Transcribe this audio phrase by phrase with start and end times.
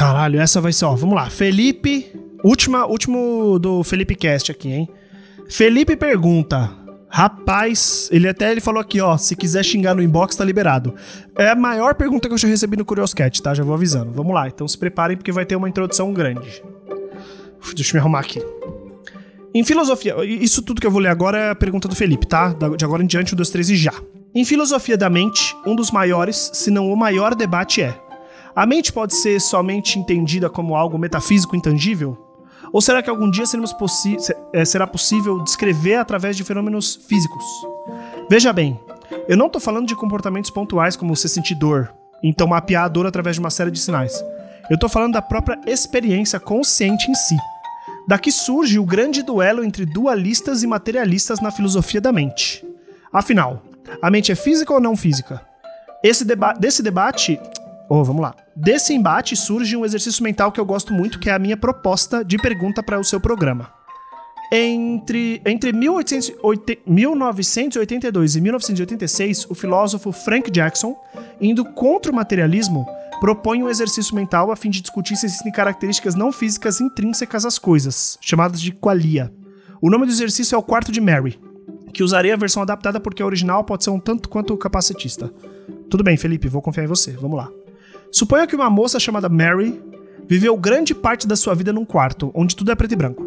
[0.00, 1.28] Caralho, essa vai ser, ó, vamos lá.
[1.28, 2.10] Felipe,
[2.42, 4.88] última, último do Felipe Cast aqui, hein?
[5.46, 6.74] Felipe pergunta:
[7.06, 10.94] Rapaz, ele até ele falou aqui, ó, se quiser xingar no inbox tá liberado.
[11.36, 13.52] É a maior pergunta que eu já recebi no Curioscat, tá?
[13.52, 14.10] Já vou avisando.
[14.10, 16.62] Vamos lá, então se preparem porque vai ter uma introdução grande.
[17.62, 18.42] Uf, deixa eu me arrumar aqui.
[19.54, 22.54] Em filosofia, isso tudo que eu vou ler agora é a pergunta do Felipe, tá?
[22.74, 23.92] De agora em diante, um, dois, três e já.
[24.34, 28.00] Em filosofia da mente, um dos maiores, se não o maior debate é:
[28.54, 32.16] a mente pode ser somente entendida como algo metafísico intangível?
[32.72, 33.44] Ou será que algum dia
[34.52, 37.44] é, será possível descrever através de fenômenos físicos?
[38.28, 38.78] Veja bem,
[39.28, 43.06] eu não estou falando de comportamentos pontuais como você sentir dor, então mapear a dor
[43.06, 44.24] através de uma série de sinais.
[44.68, 47.36] Eu estou falando da própria experiência consciente em si.
[48.06, 52.64] Daqui surge o grande duelo entre dualistas e materialistas na filosofia da mente.
[53.12, 53.62] Afinal,
[54.00, 55.44] a mente é física ou não física?
[56.02, 57.38] Esse deba desse debate.
[57.92, 58.36] Oh, vamos lá.
[58.54, 62.24] Desse embate surge um exercício mental que eu gosto muito, que é a minha proposta
[62.24, 63.68] de pergunta para o seu programa.
[64.52, 70.94] Entre, entre 1982 e 1986, o filósofo Frank Jackson,
[71.40, 72.86] indo contra o materialismo,
[73.18, 77.58] propõe um exercício mental a fim de discutir se existem características não físicas intrínsecas às
[77.58, 79.34] coisas, chamadas de qualia.
[79.82, 81.40] O nome do exercício é o quarto de Mary,
[81.92, 85.34] que usarei a versão adaptada porque a original pode ser um tanto quanto capacitista.
[85.90, 87.10] Tudo bem, Felipe, vou confiar em você.
[87.10, 87.50] Vamos lá.
[88.12, 89.80] Suponha que uma moça chamada Mary
[90.26, 93.26] viveu grande parte da sua vida num quarto, onde tudo é preto e branco.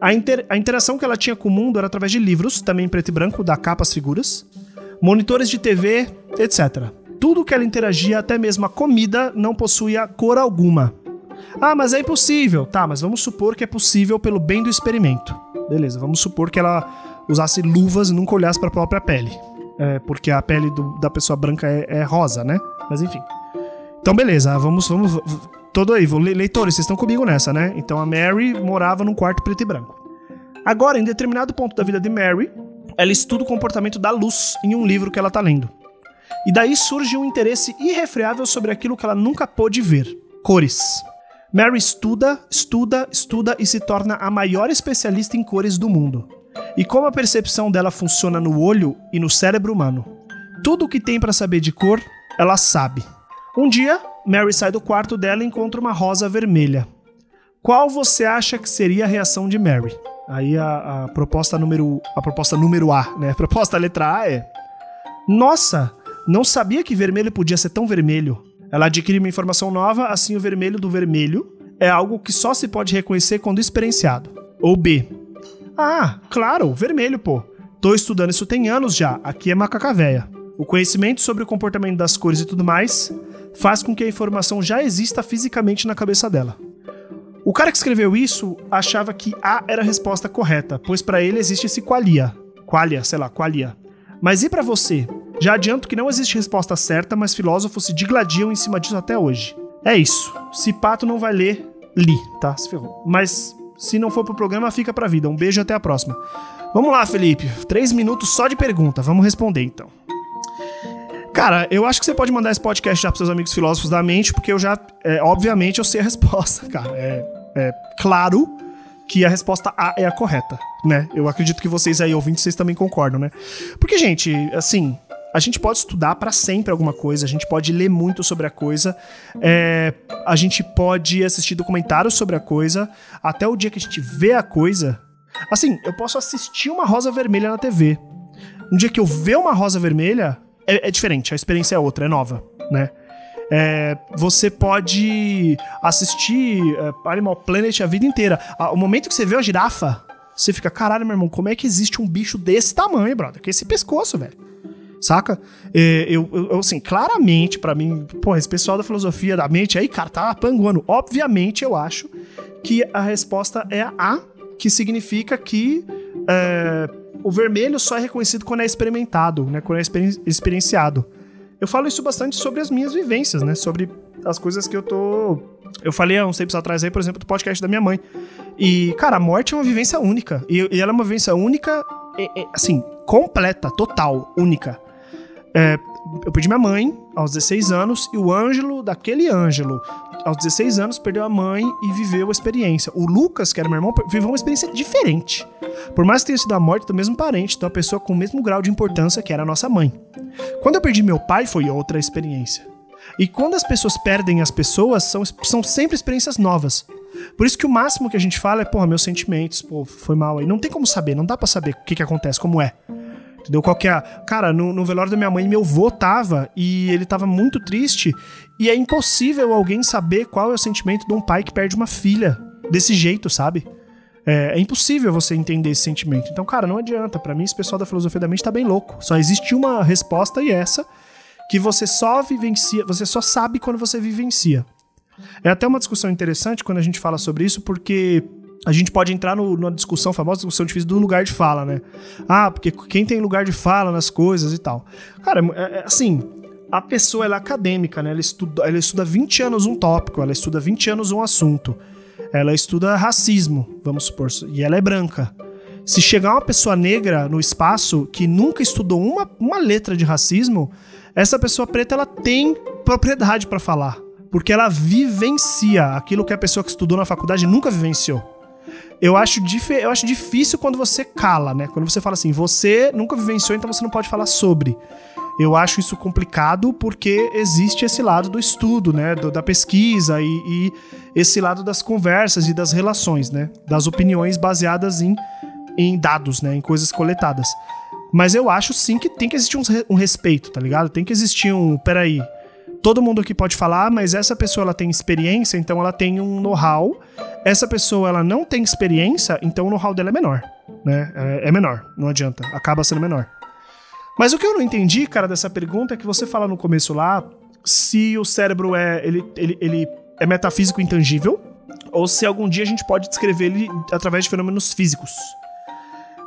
[0.00, 2.86] A, inter a interação que ela tinha com o mundo era através de livros, também
[2.86, 4.46] em preto e branco, da capa às figuras,
[5.02, 6.90] monitores de TV, etc.
[7.20, 10.94] Tudo que ela interagia, até mesmo a comida, não possuía cor alguma.
[11.60, 12.64] Ah, mas é impossível.
[12.64, 15.34] Tá, mas vamos supor que é possível pelo bem do experimento.
[15.68, 19.30] Beleza, vamos supor que ela usasse luvas e nunca olhasse para a própria pele.
[19.78, 22.58] É, porque a pele do, da pessoa branca é, é rosa, né?
[22.88, 23.20] Mas enfim.
[24.00, 25.18] Então, beleza, vamos, vamos.
[25.72, 27.72] Todo aí, leitores, vocês estão comigo nessa, né?
[27.76, 29.94] Então a Mary morava num quarto preto e branco.
[30.64, 32.50] Agora, em determinado ponto da vida de Mary,
[32.96, 35.70] ela estuda o comportamento da luz em um livro que ela tá lendo.
[36.46, 40.06] E daí surge um interesse irrefreável sobre aquilo que ela nunca pôde ver:
[40.42, 40.80] cores.
[41.52, 46.28] Mary estuda, estuda, estuda e se torna a maior especialista em cores do mundo.
[46.76, 50.04] E como a percepção dela funciona no olho e no cérebro humano.
[50.62, 52.02] Tudo o que tem para saber de cor,
[52.38, 53.02] ela sabe.
[53.58, 56.86] Um dia, Mary sai do quarto dela e encontra uma rosa vermelha.
[57.60, 59.98] Qual você acha que seria a reação de Mary?
[60.28, 63.30] Aí a, a proposta número a proposta número A, né?
[63.30, 64.46] A proposta letra A é:
[65.26, 65.92] Nossa,
[66.24, 68.40] não sabia que vermelho podia ser tão vermelho.
[68.70, 72.68] Ela adquire uma informação nova, assim o vermelho do vermelho é algo que só se
[72.68, 74.30] pode reconhecer quando experienciado.
[74.62, 75.04] Ou B.
[75.76, 77.42] Ah, claro, vermelho, pô.
[77.80, 80.28] Tô estudando isso tem anos já, aqui é macaca véia.
[80.56, 83.12] O conhecimento sobre o comportamento das cores e tudo mais
[83.58, 86.56] faz com que a informação já exista fisicamente na cabeça dela.
[87.44, 91.38] O cara que escreveu isso achava que A era a resposta correta, pois para ele
[91.38, 92.34] existe esse qualia.
[92.66, 93.76] Qualia, sei lá, qualia.
[94.20, 95.06] Mas e para você?
[95.40, 99.16] Já adianto que não existe resposta certa, mas filósofos se digladiam em cima disso até
[99.16, 99.56] hoje.
[99.84, 100.32] É isso.
[100.52, 101.66] Se pato não vai ler,
[101.96, 102.56] li, tá?
[102.56, 103.02] Se ferrou.
[103.06, 105.28] Mas se não for pro programa, fica pra vida.
[105.28, 106.16] Um beijo e até a próxima.
[106.74, 107.48] Vamos lá, Felipe.
[107.66, 109.00] Três minutos só de pergunta.
[109.00, 109.88] Vamos responder então.
[111.38, 114.02] Cara, eu acho que você pode mandar esse podcast já pros seus amigos filósofos da
[114.02, 116.90] mente, porque eu já, é, obviamente, eu sei a resposta, cara.
[116.96, 118.58] É, é claro
[119.06, 121.08] que a resposta A é a correta, né?
[121.14, 123.30] Eu acredito que vocês aí, ouvintes, vocês também concordam, né?
[123.78, 124.98] Porque, gente, assim,
[125.32, 128.50] a gente pode estudar para sempre alguma coisa, a gente pode ler muito sobre a
[128.50, 128.96] coisa,
[129.40, 129.94] é,
[130.26, 132.90] a gente pode assistir documentários sobre a coisa,
[133.22, 135.00] até o dia que a gente vê a coisa.
[135.52, 137.96] Assim, eu posso assistir uma rosa vermelha na TV.
[138.72, 140.36] No dia que eu ver uma rosa vermelha,
[140.68, 142.90] é, é diferente, a experiência é outra, é nova, né?
[143.50, 148.38] É, você pode assistir é, Animal Planet a vida inteira.
[148.72, 150.04] O momento que você vê a girafa,
[150.36, 153.40] você fica, caralho, meu irmão, como é que existe um bicho desse tamanho, brother?
[153.40, 154.36] Que esse pescoço, velho.
[155.00, 155.40] Saca?
[155.72, 159.88] É, eu, eu, assim, claramente, para mim, pô, esse pessoal da filosofia da mente aí,
[159.88, 160.84] cara, tá panguando.
[160.86, 162.08] Obviamente, eu acho
[162.62, 164.20] que a resposta é a A,
[164.58, 165.84] que significa que
[166.28, 166.90] é,
[167.22, 169.60] o vermelho só é reconhecido quando é experimentado, né?
[169.60, 169.82] Quando é
[170.26, 171.04] experienciado.
[171.60, 173.54] Eu falo isso bastante sobre as minhas vivências, né?
[173.54, 173.90] Sobre
[174.24, 175.38] as coisas que eu tô.
[175.82, 178.00] Eu falei há uns tempos atrás aí, por exemplo, do podcast da minha mãe.
[178.58, 180.44] E, cara, a morte é uma vivência única.
[180.48, 181.84] E, e ela é uma vivência única,
[182.52, 184.80] assim, completa, total, única.
[185.54, 185.78] É,
[186.24, 189.80] eu perdi minha mãe aos 16 anos e o Ângelo, daquele Ângelo,
[190.24, 192.92] aos 16 anos, perdeu a mãe e viveu a experiência.
[192.94, 195.46] O Lucas, que era meu irmão, viveu uma experiência diferente.
[195.94, 198.42] Por mais que tenha sido a morte do mesmo parente, da pessoa com o mesmo
[198.42, 199.92] grau de importância que era a nossa mãe.
[200.62, 202.66] Quando eu perdi meu pai, foi outra experiência.
[203.18, 206.84] E quando as pessoas perdem as pessoas, são, são sempre experiências novas.
[207.36, 210.14] Por isso que o máximo que a gente fala é, porra, meus sentimentos, pô, foi
[210.14, 210.46] mal aí.
[210.46, 212.74] Não tem como saber, não dá para saber o que, que acontece, como é.
[213.48, 213.62] Entendeu?
[213.62, 214.02] Qual que é a...
[214.02, 218.12] Cara, no, no velório da minha mãe, meu avô tava e ele tava muito triste.
[218.60, 221.86] E é impossível alguém saber qual é o sentimento de um pai que perde uma
[221.86, 222.38] filha
[222.70, 223.66] desse jeito, sabe?
[224.26, 226.28] É, é, impossível você entender esse sentimento.
[226.30, 227.18] Então, cara, não adianta.
[227.18, 228.96] Para mim, esse pessoal da filosofia da mente tá bem louco.
[229.00, 230.84] Só existe uma resposta e essa
[231.50, 234.66] que você só vivencia, você só sabe quando você vivencia.
[235.42, 238.22] É até uma discussão interessante quando a gente fala sobre isso, porque
[238.66, 241.80] a gente pode entrar no, numa discussão famosa, discussão difícil do lugar de fala, né?
[242.28, 244.84] Ah, porque quem tem lugar de fala nas coisas e tal.
[245.22, 246.22] Cara, é, é, assim,
[246.70, 248.10] a pessoa ela é acadêmica, né?
[248.10, 251.76] Ela estuda, ela estuda 20 anos um tópico, ela estuda 20 anos um assunto.
[252.32, 255.34] Ela estuda racismo, vamos supor, e ela é branca.
[255.86, 260.70] Se chegar uma pessoa negra no espaço que nunca estudou uma, uma letra de racismo,
[261.14, 263.98] essa pessoa preta ela tem propriedade para falar,
[264.30, 268.37] porque ela vivencia aquilo que a pessoa que estudou na faculdade nunca vivenciou.
[269.00, 271.68] Eu acho, eu acho difícil quando você cala, né?
[271.68, 274.76] Quando você fala assim, você nunca vivenciou, então você não pode falar sobre.
[275.38, 279.14] Eu acho isso complicado porque existe esse lado do estudo, né?
[279.14, 280.72] Do, da pesquisa e, e,
[281.14, 283.48] esse lado das conversas e das relações, né?
[283.68, 285.14] Das opiniões baseadas em,
[285.78, 286.56] em dados, né?
[286.56, 287.46] Em coisas coletadas.
[288.12, 290.88] Mas eu acho sim que tem que existir um, um respeito, tá ligado?
[290.88, 291.78] Tem que existir um.
[291.78, 292.20] Peraí.
[292.82, 296.40] Todo mundo aqui pode falar, mas essa pessoa ela tem experiência, então ela tem um
[296.40, 297.00] know-how.
[297.44, 300.42] Essa pessoa ela não tem experiência, então o know-how dela é menor,
[300.84, 301.12] né?
[301.14, 303.28] É, é menor, não adianta, acaba sendo menor.
[304.18, 306.92] Mas o que eu não entendi, cara, dessa pergunta é que você fala no começo
[306.92, 307.24] lá
[307.64, 309.88] se o cérebro é ele, ele, ele
[310.18, 311.40] é metafísico intangível
[311.92, 315.10] ou se algum dia a gente pode descrever ele através de fenômenos físicos.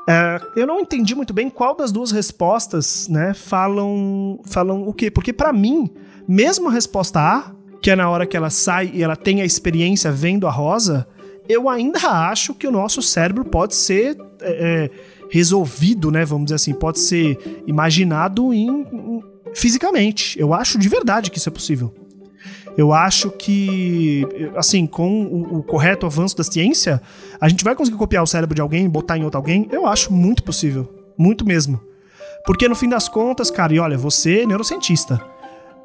[0.07, 5.12] É, eu não entendi muito bem qual das duas respostas, né, falam falam o quê?
[5.12, 5.89] Porque para mim,
[6.27, 7.51] mesmo a resposta A,
[7.81, 11.07] que é na hora que ela sai e ela tem a experiência vendo a rosa,
[11.48, 14.89] eu ainda acho que o nosso cérebro pode ser é, é
[15.30, 16.25] resolvido, né?
[16.25, 19.24] Vamos dizer assim, pode ser imaginado em, em,
[19.54, 20.39] fisicamente.
[20.39, 21.94] Eu acho de verdade que isso é possível.
[22.81, 27.00] Eu acho que, assim, com o, o, correto avanço da ciência,
[27.39, 29.68] a gente vai conseguir copiar o cérebro de alguém, botar em outro alguém.
[29.72, 30.92] Eu acho muito possível.
[31.16, 31.80] Muito mesmo.
[32.44, 35.22] Porque no fim das contas, cara, e olha, você é neurocientista.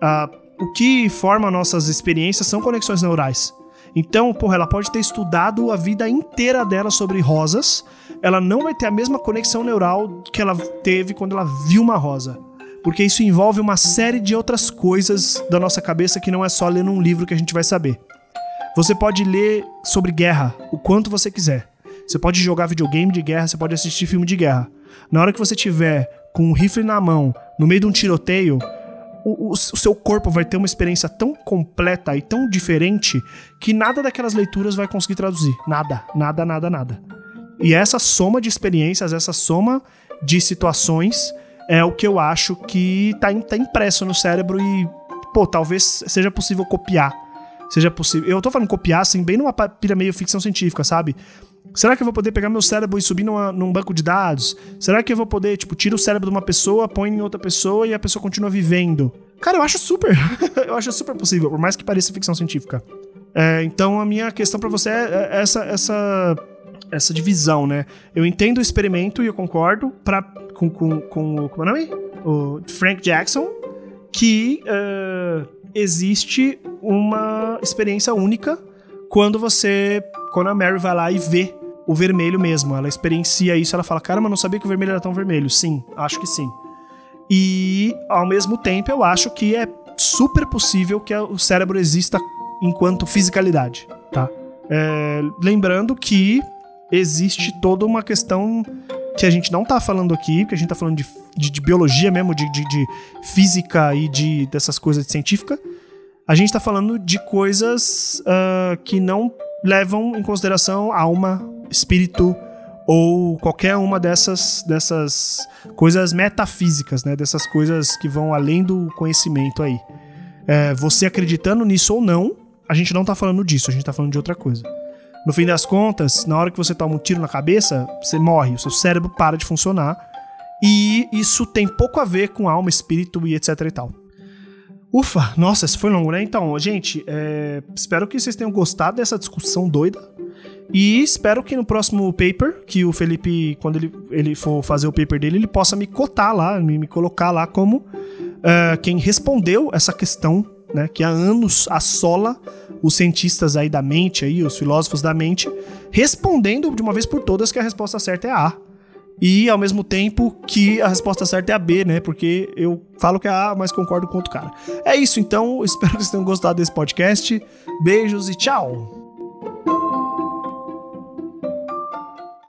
[0.02, 3.52] Uh, o que forma nossas experiências são conexões neurais.
[3.94, 7.84] Então, porra, ela pode ter estudado a vida inteira dela sobre rosas,
[8.22, 11.98] ela não vai ter a mesma conexão neural que ela teve quando ela viu uma
[11.98, 12.45] rosa.
[12.86, 16.68] Porque isso envolve uma série de outras coisas da nossa cabeça que não é só
[16.68, 17.98] ler num livro que a gente vai saber.
[18.76, 21.68] Você pode ler sobre guerra o quanto você quiser.
[22.06, 24.68] Você pode jogar videogame de guerra, você pode assistir filme de guerra.
[25.10, 28.56] Na hora que você tiver com um rifle na mão, no meio de um tiroteio,
[29.24, 33.20] o, o, seu corpo vai ter uma experiência tão completa e tão diferente
[33.60, 35.56] que nada daquelas leituras vai conseguir traduzir.
[35.66, 37.02] Nada, nada, nada, nada.
[37.58, 39.82] E essa soma de experiências, essa soma
[40.22, 41.34] de situações
[41.68, 44.88] é o que eu acho que tá, tá impresso no cérebro e,
[45.32, 47.12] pô, talvez seja possível copiar.
[47.70, 48.28] Seja possível.
[48.28, 51.16] Eu tô falando copiar, assim, bem numa pilha meio ficção científica, sabe?
[51.74, 54.56] Será que eu vou poder pegar meu cérebro e subir numa, num banco de dados?
[54.78, 57.38] Será que eu vou poder, tipo, tira o cérebro de uma pessoa, põe em outra
[57.38, 59.12] pessoa e a pessoa continua vivendo?
[59.40, 60.16] Cara, eu acho super.
[60.66, 62.82] eu acho super possível, por mais que pareça ficção científica.
[63.34, 66.36] É, então a minha questão para você é, é essa, essa,
[66.90, 67.86] essa divisão, né?
[68.14, 71.90] Eu entendo o experimento e eu concordo pra, com, com, com como é o nome?
[72.24, 73.48] O Frank Jackson,
[74.12, 78.58] que uh, existe uma experiência única
[79.08, 80.02] quando você.
[80.32, 81.54] Quando a Mary vai lá e vê
[81.86, 82.74] o vermelho mesmo.
[82.74, 85.48] Ela experiencia isso, ela fala: Caramba, não sabia que o vermelho era tão vermelho.
[85.48, 86.48] Sim, acho que sim.
[87.30, 92.18] E, ao mesmo tempo, eu acho que é super possível que o cérebro exista
[92.62, 94.28] enquanto fisicalidade, tá?
[94.68, 96.40] É, lembrando que
[96.90, 98.62] existe toda uma questão
[99.16, 101.60] que a gente não tá falando aqui, que a gente tá falando de, de, de
[101.60, 102.86] biologia mesmo, de, de, de,
[103.34, 105.58] física e de dessas coisas de científica.
[106.28, 109.32] A gente tá falando de coisas uh, que não
[109.64, 112.36] levam em consideração alma, espírito,
[112.86, 115.38] ou qualquer uma dessas, dessas
[115.74, 117.16] coisas metafísicas, né?
[117.16, 119.78] Dessas coisas que vão além do conhecimento aí.
[120.46, 122.36] É, você acreditando nisso ou não,
[122.68, 124.62] a gente não tá falando disso, a gente tá falando de outra coisa.
[125.26, 128.54] No fim das contas, na hora que você toma um tiro na cabeça, você morre,
[128.54, 129.98] o seu cérebro para de funcionar.
[130.62, 133.90] E isso tem pouco a ver com alma, espírito e etc e tal.
[134.92, 136.22] Ufa, nossa, isso foi longo, né?
[136.22, 139.98] Então, gente, é, espero que vocês tenham gostado dessa discussão doida.
[140.72, 144.92] E espero que no próximo paper, que o Felipe, quando ele, ele for fazer o
[144.92, 149.70] paper dele, ele possa me cotar lá, me, me colocar lá como uh, quem respondeu
[149.72, 152.36] essa questão né, que há anos assola
[152.82, 155.50] os cientistas aí da mente, aí, os filósofos da mente,
[155.90, 158.52] respondendo de uma vez por todas que a resposta certa é a.
[159.20, 162.00] E ao mesmo tempo que a resposta certa é a B, né?
[162.00, 164.50] Porque eu falo que é a A, mas concordo com outro cara.
[164.84, 165.64] É isso, então.
[165.64, 167.42] Espero que vocês tenham gostado desse podcast.
[167.82, 169.05] Beijos e tchau!